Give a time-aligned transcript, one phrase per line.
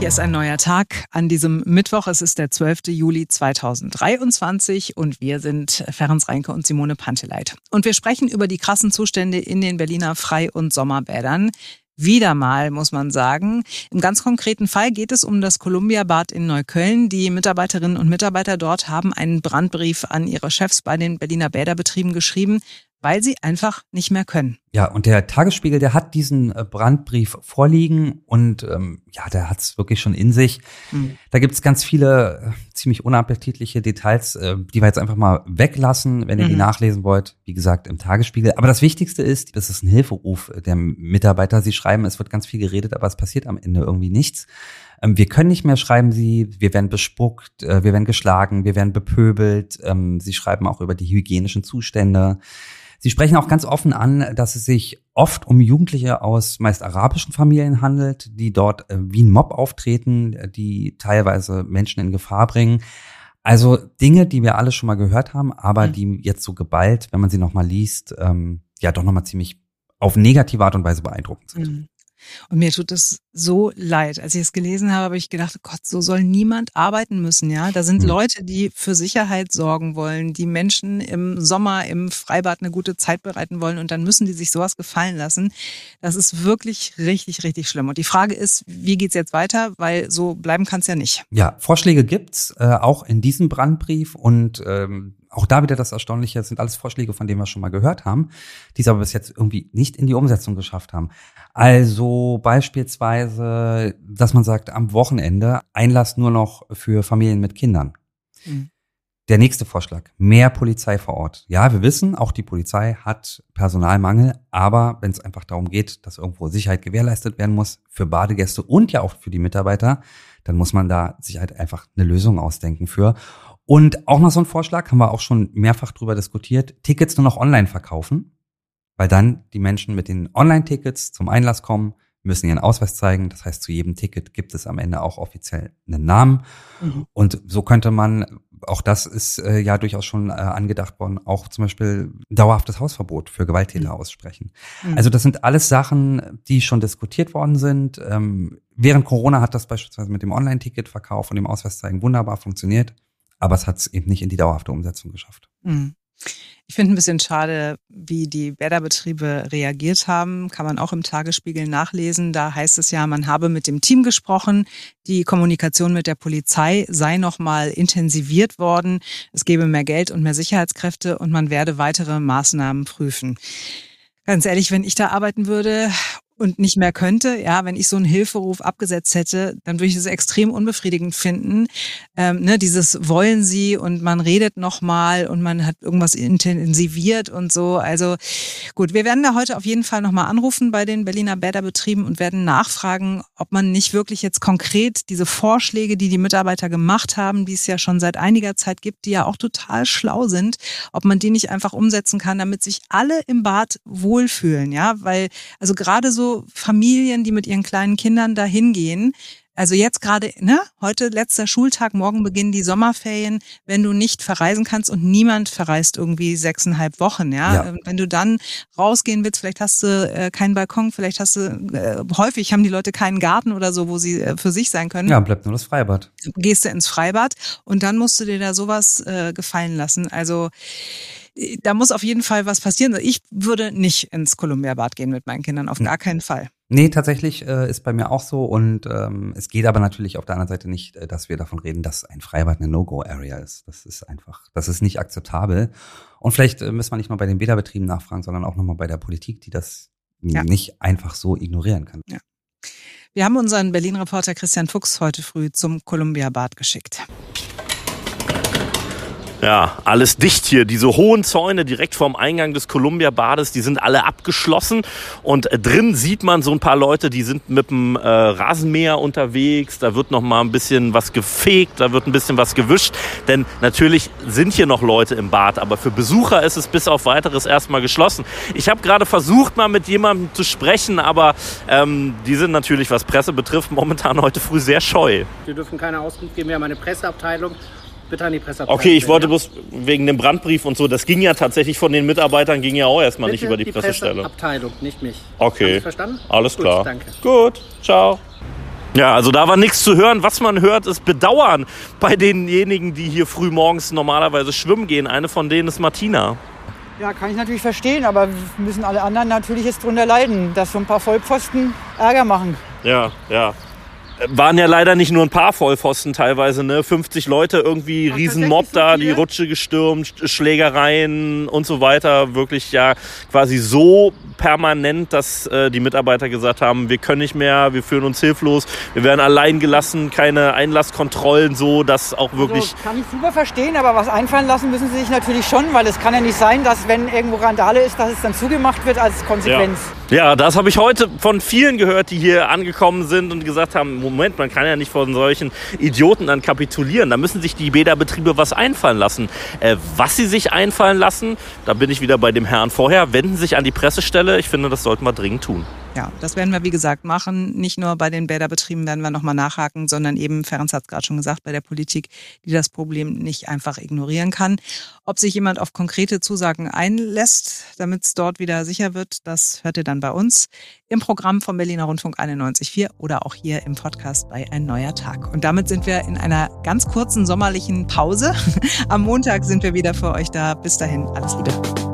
[0.00, 2.06] Hier ist ein neuer Tag an diesem Mittwoch.
[2.06, 2.86] Es ist der 12.
[2.86, 7.56] Juli 2023 und wir sind Ferenc Reinke und Simone Panteleit.
[7.70, 11.50] Und wir sprechen über die krassen Zustände in den Berliner Frei- und Sommerbädern.
[11.98, 13.62] Wieder mal, muss man sagen.
[13.90, 17.10] Im ganz konkreten Fall geht es um das Columbia Bad in Neukölln.
[17.10, 22.14] Die Mitarbeiterinnen und Mitarbeiter dort haben einen Brandbrief an ihre Chefs bei den Berliner Bäderbetrieben
[22.14, 22.62] geschrieben,
[23.02, 24.58] weil sie einfach nicht mehr können.
[24.72, 29.58] Ja, und der Tagesspiegel, der hat diesen äh, Brandbrief vorliegen und ähm, ja, der hat
[29.58, 30.60] es wirklich schon in sich.
[30.92, 31.18] Mhm.
[31.30, 36.28] Da gibt's ganz viele äh, ziemlich unappetitliche Details, äh, die wir jetzt einfach mal weglassen,
[36.28, 36.50] wenn ihr mhm.
[36.50, 37.36] die nachlesen wollt.
[37.44, 38.52] Wie gesagt, im Tagesspiegel.
[38.56, 41.62] Aber das Wichtigste ist, das ist ein Hilferuf der Mitarbeiter.
[41.62, 44.46] Sie schreiben, es wird ganz viel geredet, aber es passiert am Ende irgendwie nichts.
[45.02, 48.74] Ähm, wir können nicht mehr, schreiben sie, wir werden bespuckt, äh, wir werden geschlagen, wir
[48.74, 49.78] werden bepöbelt.
[49.82, 52.38] Ähm, sie schreiben auch über die hygienischen Zustände.
[52.98, 57.32] Sie sprechen auch ganz offen an, dass es sich oft um Jugendliche aus meist arabischen
[57.32, 62.82] Familien handelt, die dort äh, wie ein Mob auftreten, die teilweise Menschen in Gefahr bringen.
[63.42, 65.92] Also Dinge, die wir alle schon mal gehört haben, aber mhm.
[65.92, 69.62] die jetzt so geballt, wenn man sie nochmal liest, ähm, ja doch nochmal ziemlich
[69.98, 71.68] auf negative Art und Weise beeindruckend sind.
[71.68, 71.86] Mhm.
[72.48, 74.18] Und mir tut es so leid.
[74.18, 77.70] Als ich es gelesen habe, habe ich gedacht, Gott, so soll niemand arbeiten müssen, ja.
[77.70, 78.08] Da sind mhm.
[78.08, 83.22] Leute, die für Sicherheit sorgen wollen, die Menschen im Sommer im Freibad eine gute Zeit
[83.22, 85.52] bereiten wollen und dann müssen die sich sowas gefallen lassen.
[86.00, 87.88] Das ist wirklich richtig, richtig schlimm.
[87.88, 89.72] Und die Frage ist, wie geht's jetzt weiter?
[89.76, 91.24] Weil so bleiben kann es ja nicht.
[91.30, 96.40] Ja, Vorschläge gibt's äh, auch in diesem Brandbrief und ähm, auch da wieder das Erstaunliche,
[96.40, 98.30] das sind alles Vorschläge, von denen wir schon mal gehört haben,
[98.76, 101.10] die es aber bis jetzt irgendwie nicht in die Umsetzung geschafft haben.
[101.54, 107.94] Also beispielsweise, dass man sagt, am Wochenende Einlass nur noch für Familien mit Kindern.
[108.44, 108.70] Mhm.
[109.28, 111.44] Der nächste Vorschlag, mehr Polizei vor Ort.
[111.46, 116.18] Ja, wir wissen, auch die Polizei hat Personalmangel, aber wenn es einfach darum geht, dass
[116.18, 120.00] irgendwo Sicherheit gewährleistet werden muss für Badegäste und ja auch für die Mitarbeiter,
[120.42, 123.14] dann muss man da sich halt einfach eine Lösung ausdenken für.
[123.70, 127.22] Und auch noch so ein Vorschlag, haben wir auch schon mehrfach drüber diskutiert, Tickets nur
[127.22, 128.36] noch online verkaufen,
[128.96, 133.28] weil dann die Menschen mit den Online-Tickets zum Einlass kommen, müssen ihren Ausweis zeigen.
[133.28, 136.42] Das heißt, zu jedem Ticket gibt es am Ende auch offiziell einen Namen.
[136.80, 137.06] Mhm.
[137.12, 141.46] Und so könnte man, auch das ist äh, ja durchaus schon äh, angedacht worden, auch
[141.46, 144.00] zum Beispiel dauerhaftes Hausverbot für Gewalttäter mhm.
[144.00, 144.50] aussprechen.
[144.82, 144.96] Mhm.
[144.96, 148.00] Also das sind alles Sachen, die schon diskutiert worden sind.
[148.04, 152.96] Ähm, während Corona hat das beispielsweise mit dem Online-Ticket-Verkauf und dem Ausweis zeigen wunderbar funktioniert
[153.40, 155.48] aber es hat es eben nicht in die dauerhafte Umsetzung geschafft.
[155.62, 155.94] Mhm.
[156.66, 160.50] Ich finde ein bisschen schade, wie die Bäderbetriebe reagiert haben.
[160.50, 162.32] Kann man auch im Tagesspiegel nachlesen.
[162.32, 164.66] Da heißt es ja, man habe mit dem Team gesprochen.
[165.08, 169.00] Die Kommunikation mit der Polizei sei nochmal intensiviert worden.
[169.32, 173.36] Es gebe mehr Geld und mehr Sicherheitskräfte und man werde weitere Maßnahmen prüfen.
[174.24, 175.90] Ganz ehrlich, wenn ich da arbeiten würde
[176.40, 179.96] und nicht mehr könnte, ja, wenn ich so einen Hilferuf abgesetzt hätte, dann würde ich
[179.96, 181.66] es extrem unbefriedigend finden.
[182.16, 187.52] Ähm, ne, dieses wollen sie und man redet nochmal und man hat irgendwas intensiviert und
[187.52, 187.76] so.
[187.76, 188.16] Also
[188.74, 192.18] gut, wir werden da heute auf jeden Fall nochmal anrufen bei den Berliner Bäderbetrieben und
[192.18, 197.44] werden nachfragen, ob man nicht wirklich jetzt konkret diese Vorschläge, die die Mitarbeiter gemacht haben,
[197.44, 200.56] die es ja schon seit einiger Zeit gibt, die ja auch total schlau sind,
[200.92, 205.28] ob man die nicht einfach umsetzen kann, damit sich alle im Bad wohlfühlen, ja, weil
[205.58, 209.12] also gerade so Familien, die mit ihren kleinen Kindern da hingehen.
[209.60, 213.40] Also jetzt gerade, ne, heute letzter Schultag, morgen beginnen die Sommerferien.
[213.66, 217.74] Wenn du nicht verreisen kannst und niemand verreist irgendwie sechseinhalb Wochen, ja, ja.
[217.84, 218.38] wenn du dann
[218.78, 221.40] rausgehen willst, vielleicht hast du äh, keinen Balkon, vielleicht hast du
[221.74, 224.88] äh, häufig haben die Leute keinen Garten oder so, wo sie äh, für sich sein
[224.88, 225.10] können.
[225.10, 226.10] Ja, bleibt nur das Freibad.
[226.36, 230.10] Gehst du ins Freibad und dann musst du dir da sowas äh, gefallen lassen.
[230.10, 230.48] Also
[231.62, 232.96] da muss auf jeden Fall was passieren.
[233.00, 235.86] Ich würde nicht ins Columbia-Bad gehen mit meinen Kindern, auf hm.
[235.86, 236.48] gar keinen Fall.
[236.72, 238.44] Nee, tatsächlich äh, ist bei mir auch so.
[238.44, 241.58] Und ähm, es geht aber natürlich auf der anderen Seite nicht, äh, dass wir davon
[241.58, 243.66] reden, dass ein Freibad eine No-Go-Area ist.
[243.66, 245.72] Das ist einfach, das ist nicht akzeptabel.
[246.20, 248.86] Und vielleicht äh, müssen wir nicht mal bei den Bäderbetrieben nachfragen, sondern auch nochmal bei
[248.86, 249.90] der Politik, die das
[250.20, 250.44] ja.
[250.44, 252.02] nicht einfach so ignorieren kann.
[252.08, 252.18] Ja.
[253.14, 257.02] Wir haben unseren Berlin-Reporter Christian Fuchs heute früh zum Columbia-Bad geschickt.
[259.42, 260.66] Ja, alles dicht hier.
[260.66, 264.82] Diese hohen Zäune direkt vorm Eingang des Columbia-Bades, die sind alle abgeschlossen.
[265.22, 269.78] Und drin sieht man so ein paar Leute, die sind mit dem äh, Rasenmäher unterwegs.
[269.78, 272.94] Da wird noch mal ein bisschen was gefegt, da wird ein bisschen was gewischt.
[273.28, 277.06] Denn natürlich sind hier noch Leute im Bad, aber für Besucher ist es bis auf
[277.06, 278.26] weiteres erstmal geschlossen.
[278.52, 281.34] Ich habe gerade versucht, mal mit jemandem zu sprechen, aber
[281.66, 285.24] ähm, die sind natürlich, was Presse betrifft, momentan heute früh sehr scheu.
[285.46, 286.50] Wir dürfen keine Auskunft geben.
[286.50, 287.54] Wir haben eine Presseabteilung
[288.10, 288.80] bitte an die Presseabteilung.
[288.80, 292.04] Okay, ich wollte bloß wegen dem Brandbrief und so, das ging ja tatsächlich von den
[292.04, 294.22] Mitarbeitern, ging ja auch erstmal bitte nicht über die, die Pressestelle.
[294.22, 295.16] Presseabteilung, nicht mich.
[295.38, 295.80] Okay.
[295.80, 296.20] verstanden?
[296.28, 296.84] Alles Gut, klar.
[296.84, 297.06] Danke.
[297.22, 298.18] Gut, ciao.
[298.94, 300.24] Ja, also da war nichts zu hören.
[300.24, 301.64] Was man hört, ist Bedauern
[302.00, 305.06] bei denjenigen, die hier früh morgens normalerweise schwimmen gehen.
[305.06, 306.36] Eine von denen ist Martina.
[307.00, 308.28] Ja, kann ich natürlich verstehen, aber
[308.58, 312.56] müssen alle anderen natürlich jetzt drunter leiden, dass so ein paar Vollpfosten Ärger machen.
[312.82, 313.54] Ja, ja
[314.28, 316.82] waren ja leider nicht nur ein paar Vollpfosten teilweise, ne?
[316.82, 322.34] 50 Leute irgendwie, Ach, Riesenmob da, die Rutsche gestürmt, Schlägereien und so weiter.
[322.34, 322.94] Wirklich ja
[323.30, 328.04] quasi so permanent, dass äh, die Mitarbeiter gesagt haben, wir können nicht mehr, wir fühlen
[328.04, 332.72] uns hilflos, wir werden allein gelassen, keine Einlasskontrollen, so dass auch wirklich.
[332.72, 335.86] Also, kann ich super verstehen, aber was einfallen lassen müssen sie sich natürlich schon, weil
[335.86, 338.98] es kann ja nicht sein, dass wenn irgendwo Randale ist, dass es dann zugemacht wird
[338.98, 339.78] als Konsequenz.
[339.78, 343.74] Ja, ja das habe ich heute von vielen gehört, die hier angekommen sind und gesagt
[343.74, 347.10] haben, Moment, man kann ja nicht von solchen Idioten dann kapitulieren.
[347.10, 349.28] Da müssen sich die Bäderbetriebe was einfallen lassen.
[349.60, 353.36] Äh, was sie sich einfallen lassen, da bin ich wieder bei dem Herrn vorher, wenden
[353.36, 354.38] sich an die Pressestelle.
[354.38, 355.64] Ich finde, das sollten wir dringend tun.
[355.96, 357.50] Ja, das werden wir wie gesagt machen.
[357.56, 361.04] Nicht nur bei den Bäderbetrieben werden wir nochmal nachhaken, sondern eben, Ferenc hat es gerade
[361.04, 362.08] schon gesagt, bei der Politik,
[362.44, 364.60] die das Problem nicht einfach ignorieren kann.
[365.04, 369.78] Ob sich jemand auf konkrete Zusagen einlässt, damit es dort wieder sicher wird, das hört
[369.78, 370.46] ihr bei uns
[370.88, 375.32] im Programm vom Berliner Rundfunk 91.4 oder auch hier im Podcast bei Ein neuer Tag.
[375.32, 378.34] Und damit sind wir in einer ganz kurzen sommerlichen Pause.
[378.88, 380.54] Am Montag sind wir wieder für euch da.
[380.54, 381.89] Bis dahin, alles Liebe.